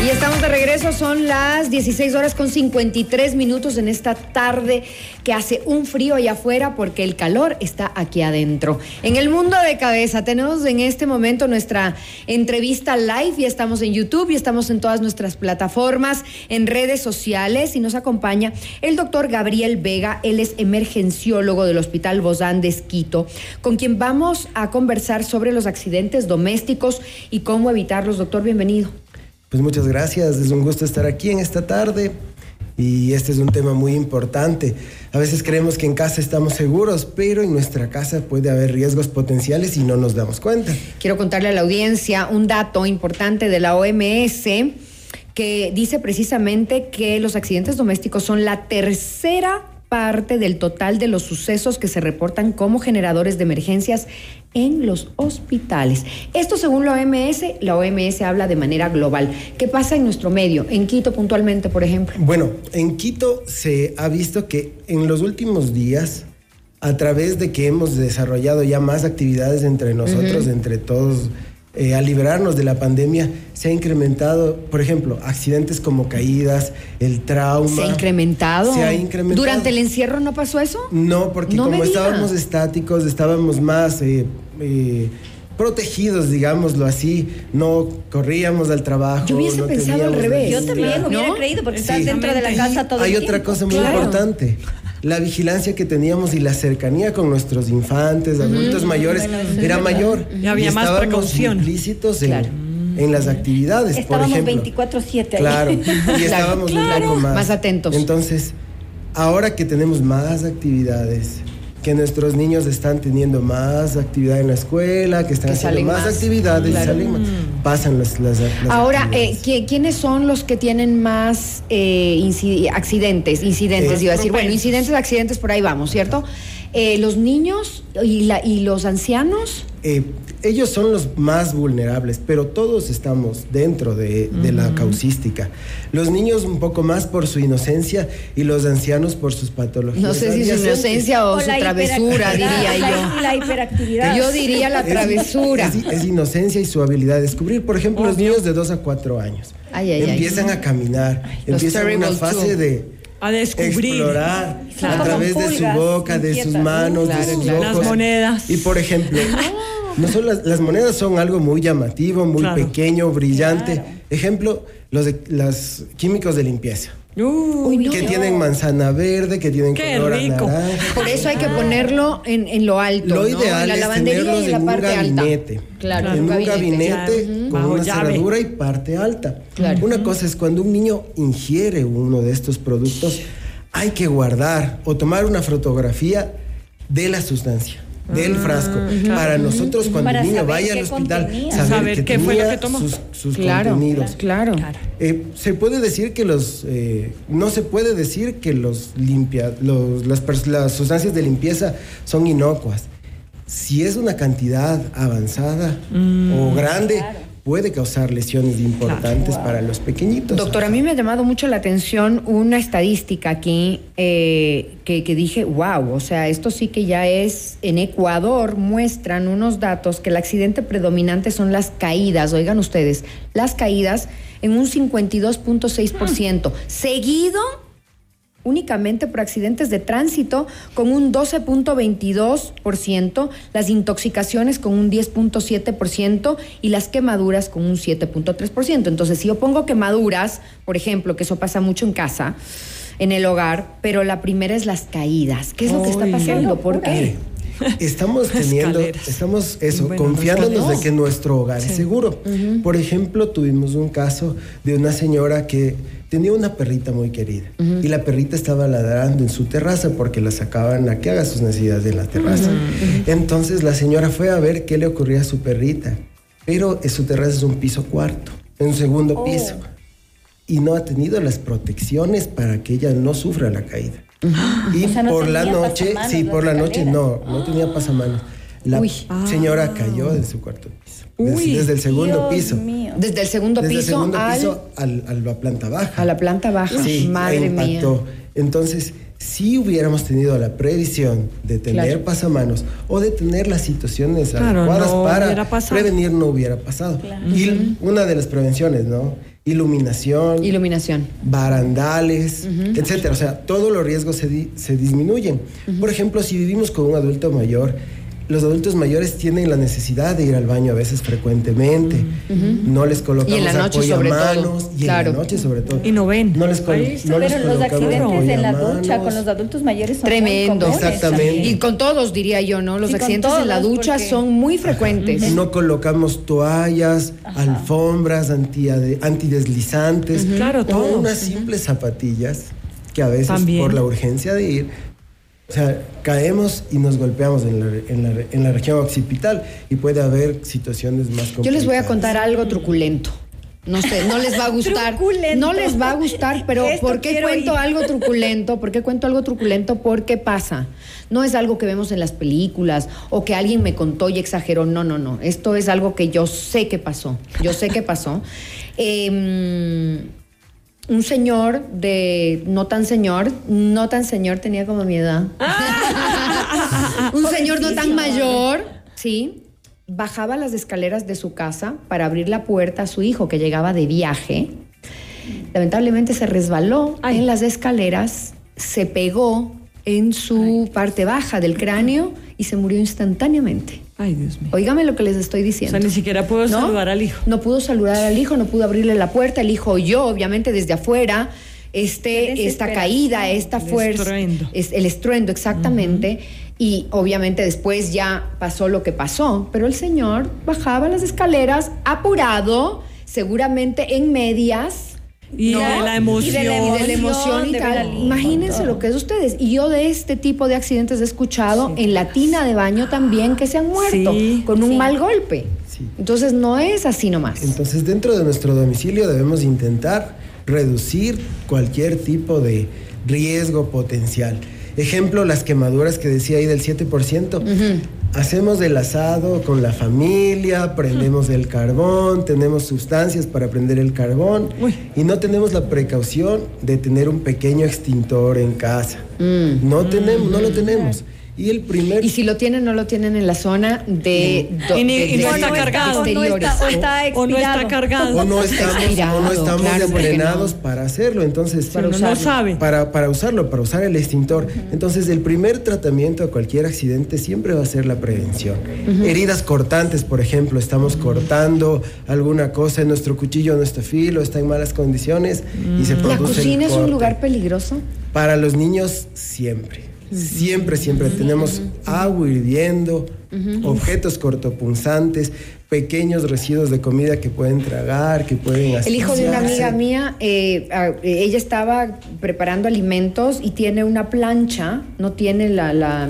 [0.00, 4.84] Y estamos de regreso, son las 16 horas con 53 minutos en esta tarde
[5.24, 8.78] que hace un frío allá afuera porque el calor está aquí adentro.
[9.02, 11.96] En el mundo de cabeza tenemos en este momento nuestra
[12.28, 17.74] entrevista live y estamos en YouTube y estamos en todas nuestras plataformas, en redes sociales
[17.74, 18.52] y nos acompaña
[18.82, 23.26] el doctor Gabriel Vega, él es emergenciólogo del Hospital Bozán de Esquito,
[23.62, 28.16] con quien vamos a conversar sobre los accidentes domésticos y cómo evitarlos.
[28.16, 28.90] Doctor, bienvenido.
[29.48, 32.12] Pues muchas gracias, es un gusto estar aquí en esta tarde
[32.76, 34.74] y este es un tema muy importante.
[35.10, 39.08] A veces creemos que en casa estamos seguros, pero en nuestra casa puede haber riesgos
[39.08, 40.74] potenciales y no nos damos cuenta.
[41.00, 44.44] Quiero contarle a la audiencia un dato importante de la OMS
[45.32, 51.22] que dice precisamente que los accidentes domésticos son la tercera parte del total de los
[51.22, 54.06] sucesos que se reportan como generadores de emergencias
[54.54, 56.04] en los hospitales.
[56.34, 59.30] Esto según la OMS, la OMS habla de manera global.
[59.56, 60.66] ¿Qué pasa en nuestro medio?
[60.68, 62.16] En Quito puntualmente, por ejemplo.
[62.18, 66.24] Bueno, en Quito se ha visto que en los últimos días,
[66.80, 71.30] a través de que hemos desarrollado ya más actividades entre nosotros, entre todos,
[71.78, 77.20] eh, a liberarnos de la pandemia, se ha incrementado, por ejemplo, accidentes como caídas, el
[77.20, 77.68] trauma.
[77.74, 78.74] ¿Se ha incrementado?
[78.74, 79.40] Se ha incrementado.
[79.40, 80.78] ¿Durante el encierro no pasó eso?
[80.90, 84.26] No, porque No como estábamos estáticos, estábamos más eh,
[84.60, 85.08] eh,
[85.56, 89.26] protegidos, digámoslo así, no corríamos al trabajo.
[89.26, 90.50] Yo hubiese no pensado al revés.
[90.50, 91.06] Yo también necesidad.
[91.08, 91.34] hubiera ¿No?
[91.34, 91.84] creído porque Sí.
[91.84, 93.50] estás dentro de la casa todo Hay el otra tiempo.
[93.50, 93.98] cosa muy Claro.
[93.98, 94.58] importante.
[95.02, 99.28] La vigilancia que teníamos y la cercanía con nuestros infantes, adultos mayores,
[99.60, 100.26] era mayor.
[100.40, 101.58] Ya había y más estábamos precaución.
[101.58, 102.48] implícitos en, Claro.
[102.96, 104.54] en las actividades, por Estábamos ejemplo.
[104.64, 105.40] 24-7 ahí.
[105.40, 105.80] Claro, y
[106.24, 107.34] estábamos un poco más.
[107.34, 107.94] Más atentos.
[107.94, 108.52] Entonces,
[109.14, 111.36] ahora que tenemos más actividades,
[111.82, 116.04] que nuestros niños están teniendo más actividad en la escuela, que están Que haciendo más,
[116.04, 116.14] más.
[116.14, 116.86] actividades, Claro.
[116.92, 117.28] salen más,
[117.62, 119.42] pasan las, las, las Ahora, eh, actividades.
[119.44, 123.42] ¿qui- ¿quiénes son los que tienen más eh, inci- accidentes?
[123.42, 124.32] Incidentes, Eh, iba a decir.
[124.32, 126.24] Bueno, incidentes, accidentes, por ahí vamos, ¿cierto?
[126.74, 129.64] Eh, los niños y, la, y los ancianos.
[129.82, 130.02] Eh,
[130.42, 135.48] ellos son los más vulnerables, pero todos estamos dentro de, de la causística.
[135.92, 140.02] Los niños un poco más por su inocencia y los ancianos por sus patologías.
[140.02, 143.20] No sé si su inocencia o, O su travesura, diría yo.
[143.22, 144.16] La hiperactividad.
[144.16, 145.66] Yo diría la Es- travesura.
[145.66, 147.64] Es, es inocencia y su habilidad de descubrir.
[147.64, 150.10] Por ejemplo, los niños de 2 a 4 años Ay, ay, ay.
[150.10, 152.56] empiezan a caminar, empiezan una fase two.
[152.56, 153.94] de A descubrir.
[153.96, 157.60] explorar a través de su boca, de sus manos, Claro, de sus claro.
[157.60, 157.76] ojos.
[157.76, 158.50] Las monedas.
[158.50, 159.18] Y por ejemplo,
[159.96, 163.82] no son las, las monedas son algo muy llamativo, muy pequeño, brillante.
[164.10, 166.92] Ejemplo, los de, las químicos de limpieza.
[167.26, 167.90] Uy, no.
[167.90, 170.46] que tienen manzana verde, que tienen Qué color a rico.
[170.46, 170.94] naranja.
[170.94, 173.14] Por eso hay que ponerlo en, en lo alto.
[173.14, 173.28] Lo ¿no?
[173.28, 175.54] ideal en la es lavandería tenerlos y en la en un parte gabinete.
[175.56, 175.66] alta.
[175.78, 177.12] Claro, en un gabinete Claro.
[177.40, 178.06] con Bajo una llave.
[178.10, 179.38] cerradura y parte alta.
[179.54, 179.84] Claro.
[179.84, 183.20] Una cosa es cuando un niño ingiere uno de estos productos,
[183.72, 186.32] hay que guardar o tomar una fotografía
[186.88, 187.80] de la sustancia.
[188.14, 188.78] Del Ah, frasco.
[189.08, 191.50] Para nosotros, cuando Para el niño vaya al hospital, contenía.
[191.52, 192.78] saber, Saber que qué fue lo tenía que tomó.
[192.80, 194.16] sus, sus Claro, contenidos.
[194.16, 194.56] claro.
[194.98, 200.06] Eh, se puede decir que los eh, no se puede decir que los limpia los,
[200.06, 201.74] las, las sustancias de limpieza
[202.06, 202.84] son inocuas.
[203.46, 207.02] Si es una cantidad avanzada o grande,
[207.48, 210.36] puede causar lesiones importantes para los pequeñitos.
[210.36, 215.14] Doctor, a mí me ha llamado mucho la atención una estadística aquí eh, que, que
[215.14, 220.10] dije, wow, o sea, esto sí que ya es, en Ecuador muestran unos datos que
[220.10, 224.10] el accidente predominante son las caídas, oigan ustedes, las caídas
[224.42, 227.40] en un 52.6%, seguido
[228.48, 236.88] únicamente por accidentes de tránsito con un 12.22%, las intoxicaciones con un 10.7% y las
[236.88, 238.88] quemaduras con un 7.3%.
[238.88, 242.34] Entonces, si yo pongo quemaduras, por ejemplo, que eso pasa mucho en casa,
[242.98, 245.54] en el hogar, pero la primera es las caídas.
[245.54, 246.60] ¿Qué es lo que está pasando?
[246.60, 247.16] ¿Por qué?
[247.80, 249.08] Estamos teniendo, Escaleras.
[249.08, 250.70] estamos eso, Bueno, confiándonos no.
[250.70, 252.22] de que nuestro hogar es seguro.
[252.62, 255.76] Por ejemplo, tuvimos un caso de una señora que
[256.08, 260.30] tenía una perrita muy querida y la perrita estaba ladrando en su terraza porque la
[260.30, 262.50] sacaban a que haga sus necesidades en la terraza.
[263.06, 265.96] Entonces la señora fue a ver qué le ocurría a su perrita,
[266.46, 269.24] pero en su terraza es un piso cuarto, en un segundo Oh.
[269.24, 269.54] piso
[270.46, 274.02] y no ha tenido las protecciones para que ella no sufra la caída.
[274.74, 277.72] Y O sea, no por la noche, pasamanos sí, por la noche no, no tenía
[277.72, 278.20] pasamanos.
[278.64, 278.90] La Uy.
[279.28, 281.54] señora cayó de su cuarto piso, Uy.
[281.54, 282.56] desde, el segundo Dios piso.
[282.56, 282.92] mío.
[282.96, 286.02] Desde el segundo Desde el piso, segundo al- piso al- a la planta baja.
[286.02, 286.82] a la planta baja.
[286.82, 288.02] Sí, Madre impactó.
[288.02, 288.12] mía.
[288.34, 292.04] Entonces, si hubiéramos tenido la previsión de tener Claro.
[292.04, 297.00] pasamanos o de tener las situaciones Claro, adecuadas no para prevenir, no hubiera pasado.
[297.34, 299.14] Y una de las prevenciones, ¿no?
[299.50, 301.06] Iluminación, Iluminación.
[301.22, 303.12] barandales, etcétera.
[303.12, 305.40] O sea, todos los riesgos se, di- se disminuyen.
[305.80, 307.74] Por ejemplo, si vivimos con un adulto mayor,
[308.28, 312.04] los adultos mayores tienen la necesidad de ir al baño a veces frecuentemente.
[312.66, 315.10] No les colocamos Y en la noche sobre todo, apoyamanos, y claro.
[315.10, 315.80] en la noche sobre todo.
[315.82, 316.34] Y no ven.
[316.36, 319.14] No les, col- Ahí está, no les Pero los colocamos accidentes en la ducha con
[319.14, 320.66] los adultos mayores son muy Tremendo.
[320.66, 321.36] Exactamente.
[321.36, 322.78] Y con todos, diría yo, ¿no?
[322.78, 325.32] Los Sí, accidentes en la ducha porque- son muy frecuentes.
[325.32, 330.24] No colocamos toallas, alfombras antiade- antideslizantes.
[330.36, 330.98] Claro, o todo.
[330.98, 332.44] unas simples zapatillas
[332.92, 333.62] que a veces También.
[333.62, 334.70] por la urgencia de ir,
[335.48, 339.76] o sea, caemos y nos golpeamos en la, en la- en la región occipital y
[339.76, 341.44] puede haber situaciones más complicadas.
[341.46, 343.10] Yo les voy a contar algo truculento.
[343.64, 344.96] No sé, no les va a gustar.
[344.96, 345.46] Truculento.
[345.46, 348.60] No les va a gustar, pero Esto ¿por qué cuento algo truculento?
[348.60, 349.76] ¿Por qué cuento algo truculento?
[349.82, 350.66] Porque pasa.
[351.10, 354.64] No es algo que vemos en las películas o que alguien me contó y exageró.
[354.64, 355.18] No, no, no.
[355.22, 357.18] Esto es algo que yo sé que pasó.
[357.42, 358.22] Yo sé que pasó.
[358.78, 360.00] Eh,
[360.88, 365.28] un señor de no tan señor, no tan señor, tenía como mi edad.
[367.12, 368.64] un señor no tan mayor,
[368.94, 369.44] sí,
[369.86, 373.72] bajaba las escaleras de su casa para abrir la puerta a su hijo que llegaba
[373.72, 374.50] de viaje.
[375.52, 377.18] Lamentablemente se resbaló Ay.
[377.18, 379.52] en las escaleras, se pegó
[379.84, 383.80] en su parte baja del cráneo y se murió instantáneamente.
[383.96, 384.50] Ay, Dios mío.
[384.52, 385.76] Óigame lo que les estoy O diciendo.
[385.78, 386.60] sea, ni siquiera puedo ¿No?
[386.60, 387.20] saludar al hijo.
[387.26, 389.40] No pudo saludar al hijo, no pudo abrirle la puerta.
[389.40, 391.30] El hijo oyó, obviamente, desde afuera,
[391.72, 394.02] este, esta caída, esta El fuerza.
[394.02, 394.48] estruendo.
[394.52, 396.20] Es el estruendo, exactamente.
[396.58, 399.48] Y obviamente después ya pasó lo que pasó.
[399.52, 404.97] Pero el señor bajaba las escaleras apurado, seguramente en medias.
[405.36, 405.58] Y ¿no?
[405.60, 406.34] de la emoción.
[406.34, 407.94] Y de la Y de la emoción y de tal.
[407.98, 408.66] Imagínense todo.
[408.68, 409.36] lo que es ustedes.
[409.38, 413.36] Y yo de este tipo de accidentes he escuchado en la tina de baño también
[413.36, 414.76] que se han muerto Sí, con un sí.
[414.76, 415.44] mal golpe.
[415.68, 415.86] Sí.
[415.98, 417.42] Entonces no es así nomás.
[417.44, 420.16] Entonces, dentro de nuestro domicilio debemos intentar
[420.46, 422.66] reducir cualquier tipo de
[423.06, 424.38] riesgo potencial.
[424.78, 427.42] Ejemplo, las quemaduras que decía ahí del 7%.
[428.14, 434.48] Hacemos el asado con la familia, prendemos el carbón, tenemos sustancias para prender el carbón
[434.60, 434.74] Uy.
[434.96, 438.98] y no tenemos la precaución de tener un pequeño extintor en casa.
[439.18, 441.04] No tenemos, no lo tenemos.
[441.38, 444.76] Y el primer Y si lo tienen, no lo tienen en la zona de, do-
[444.76, 446.00] Y ni- de- y no de- está de cargado.
[446.00, 448.18] O no está, o está O no está cargado.
[448.18, 450.60] o no estamos, expirado, o no estamos claro, entrenados no.
[450.62, 451.22] para hacerlo.
[451.22, 452.16] Entonces, Pero no usarlo.
[452.16, 452.56] sabe.
[452.56, 454.48] para, para usarlo, para usar el extintor.
[454.72, 458.56] Entonces, el primer tratamiento a cualquier accidente siempre va a ser la prevención.
[459.04, 464.48] Heridas cortantes, por ejemplo, estamos cortando alguna cosa en nuestro cuchillo, nuestro filo, está en
[464.48, 465.44] malas condiciones
[465.80, 467.78] y se ¿La produce el cocina es un lugar peligroso?
[468.12, 469.82] Para los niños, siempre.
[470.12, 473.06] Siempre, siempre tenemos agua hirviendo,
[473.64, 475.32] objetos cortopunzantes,
[475.68, 480.16] pequeños residuos de comida que pueden tragar, que pueden El hijo de una amiga mía,
[480.18, 486.08] eh, eh, ella estaba preparando alimentos y tiene una plancha, no tiene la, la,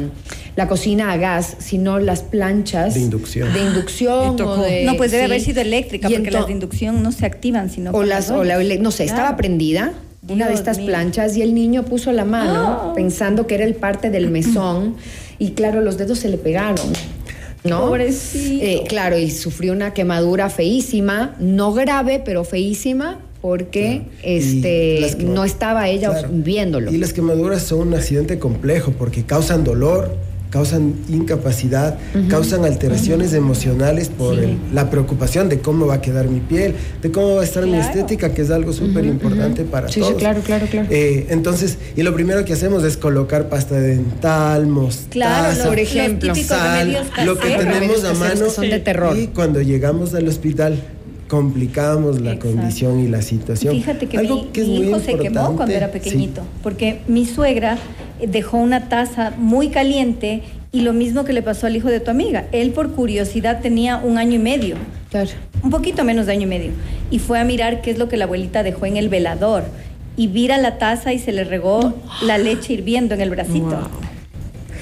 [0.55, 3.53] la cocina a gas, sino las planchas De inducción.
[3.53, 5.31] De inducción o de- No, pues debe sí.
[5.33, 8.45] haber sido eléctrica, Y porque las de inducción no se activan, sino o las, o
[8.45, 9.93] la- no sé, estaba prendida
[10.29, 10.87] una de estas mío.
[10.89, 12.93] planchas y el niño puso la mano Ah.
[12.95, 14.97] pensando que era el parte del mesón
[15.39, 16.77] y claro, los dedos se le pegaron.
[17.65, 17.81] ¿No?
[17.87, 18.65] Pobrecito.
[18.65, 25.89] Eh, claro, y sufrió una quemadura feísima, no grave, pero feísima, porque este no estaba
[25.89, 26.29] ella Claro.
[26.33, 26.93] viéndolo.
[26.93, 30.15] Y las quemaduras son un accidente complejo porque causan dolor,
[30.51, 36.41] causan incapacidad, causan alteraciones emocionales por el- la preocupación de cómo va a quedar mi
[36.41, 39.95] piel, de cómo va a estar mi estética, que es algo súper importante para Sí,
[39.95, 40.15] sí, todos.
[40.15, 40.89] claro, claro, claro.
[40.91, 46.35] Eh, entonces, y lo primero que hacemos es colocar pasta dental, mostaza, Claro, por ejemplo.
[46.35, 49.17] sal, lo que tenemos a mano que son de terror.
[49.19, 50.79] y cuando llegamos al hospital
[51.29, 52.57] complicamos la Exacto.
[52.57, 53.75] condición y la situación.
[53.77, 55.93] Fíjate que Algo mi, que es mi muy hijo se quemó cuando era sí.
[55.93, 57.77] pequeñito, porque mi suegra
[58.27, 62.11] dejó una taza muy caliente y lo mismo que le pasó al hijo de tu
[62.11, 62.45] amiga.
[62.53, 64.77] Él por curiosidad tenía un año y medio,
[65.11, 65.31] Claro.
[65.63, 66.71] un poquito menos de año y medio,
[67.11, 69.65] y fue a mirar qué es lo que la abuelita dejó en el velador.
[70.17, 73.67] Y vira la taza y se le regó la leche hirviendo en el bracito.
[73.71, 73.89] Wow.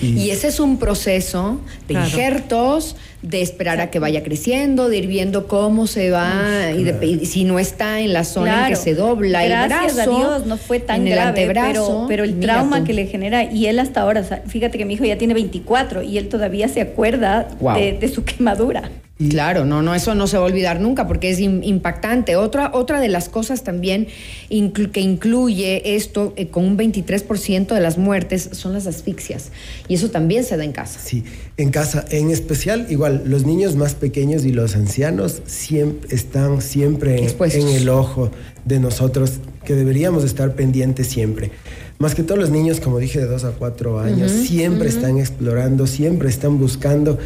[0.01, 2.07] Y ese es un proceso de Claro.
[2.07, 7.07] injertos, de esperar a que vaya creciendo, de ir viendo cómo se va, y, de-
[7.07, 10.17] y si no está en la zona en que se dobla Gracias el brazo.
[10.17, 12.85] a Dios no fue tan en el grave, antebrazo, pero, pero el trauma tú.
[12.85, 15.35] que le genera, y él hasta ahora, o sea, fíjate que mi hijo ya tiene
[15.35, 17.75] 24 y él todavía se acuerda Wow.
[17.77, 18.91] de, de su quemadura.
[19.19, 22.37] Y- Claro, no, no, eso no se va a olvidar nunca porque es im- impactante.
[22.37, 24.09] Otra, otra de las cosas también
[24.51, 29.53] inclu- que incluye esto eh, con un 23% de las muertes son las asfixias.
[29.89, 31.01] Y eso también se da en casa.
[31.03, 31.25] Sí,
[31.57, 37.17] en casa, en especial, igual los niños más pequeños y los ancianos siempre, están siempre
[37.19, 37.25] en,
[37.69, 38.31] en el ojo
[38.67, 39.33] de nosotros,
[39.65, 41.53] que deberíamos estar pendientes siempre.
[41.99, 45.87] Más que todos los niños, como dije, de 2 a 4 años, siempre están explorando,
[45.87, 47.19] siempre están buscando.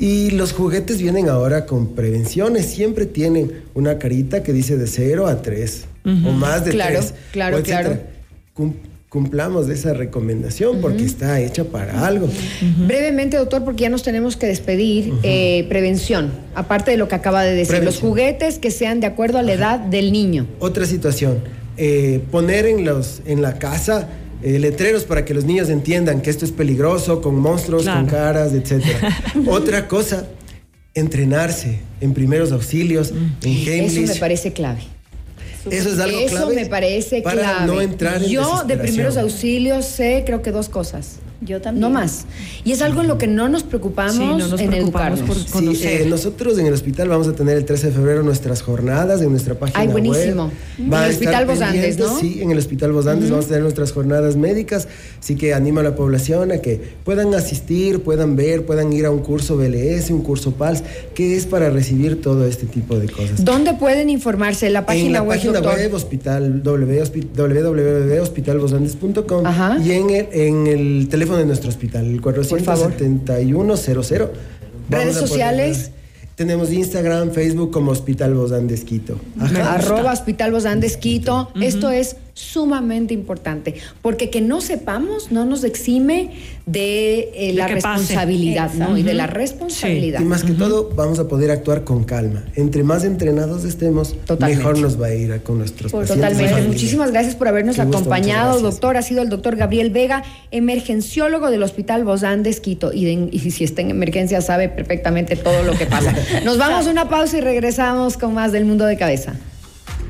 [0.00, 5.28] Y los juguetes vienen ahora con prevenciones, siempre tienen una carita que dice de 0
[5.28, 6.72] a 3 o más de 3.
[6.72, 8.00] Claro, claro, claro
[9.10, 12.28] cumplamos esa recomendación porque está hecha para algo.
[12.86, 17.42] Brevemente, doctor, porque ya nos tenemos que despedir, eh, prevención, aparte de lo que acaba
[17.42, 20.46] de decir, los juguetes que sean de acuerdo a la edad del niño.
[20.60, 21.40] Otra situación,
[21.76, 24.08] eh, poner en, los, en la casa
[24.42, 28.52] eh, letreros para que los niños entiendan que esto es peligroso, con monstruos, con caras,
[28.52, 28.84] etc.
[29.46, 30.26] Otra cosa,
[30.94, 34.04] entrenarse en primeros auxilios, en Heimlich.
[34.04, 34.80] Eso me parece clave.
[35.70, 37.66] Eso es algo Eso me parece para clave.
[37.66, 41.16] no entrar en Yo de primeros auxilios sé creo que dos cosas.
[41.42, 41.80] Yo también.
[41.80, 42.26] No más.
[42.64, 45.44] Y es algo en lo que no nos preocupamos Sí, no nos en preocupamos educarnos.
[45.44, 45.98] por conocer.
[45.98, 49.22] Sí, eh, nosotros en el hospital vamos a tener el 13 de febrero nuestras jornadas
[49.22, 50.44] en nuestra página Ay, buenísimo.
[50.48, 50.52] web.
[50.78, 52.20] En el estar Hospital Vos Andes, pendientes, ¿no?
[52.20, 54.86] Sí, en el Hospital Vos Andes vamos a tener nuestras jornadas médicas,
[55.18, 59.10] así que animo a la población a que puedan asistir, puedan ver, puedan ir a
[59.10, 60.82] un curso BLS, un curso PALS,
[61.14, 63.42] que es para recibir todo este tipo de cosas.
[63.44, 64.68] ¿Dónde pueden informarse?
[64.68, 65.78] La página en la web, página doctor.
[65.78, 69.44] web hospital www.hospitalvosandes.com
[69.84, 74.28] y en el, en el teléfono de nuestro hospital, el 47100.
[74.88, 75.90] Redes sociales.
[76.34, 79.20] Tenemos Instagram, Facebook como Hospital Andes Quito.
[79.38, 81.50] Arroba Hospital Andes Quito.
[81.60, 86.30] Esto es sumamente importante, porque que no sepamos no nos exime
[86.66, 88.96] de eh, la responsabilidad, ¿no?
[88.96, 90.20] Y de la responsabilidad.
[90.20, 92.44] Y más que todo, vamos a poder actuar con calma.
[92.54, 94.56] Entre más entrenados estemos, Totalmente.
[94.56, 96.16] mejor nos va a ir con nuestros pacientes.
[96.38, 96.68] Totalmente.
[96.68, 98.96] Muchísimas gracias por habernos Qué acompañado, doctor.
[98.96, 102.92] Ha sido el doctor Gabriel Vega, emergenciólogo del Hospital Vos Andes Quito.
[102.92, 106.14] Y, de- y si está en emergencia, sabe perfectamente todo lo que pasa.
[106.44, 109.34] Nos vamos a una pausa y regresamos con más del mundo de cabeza.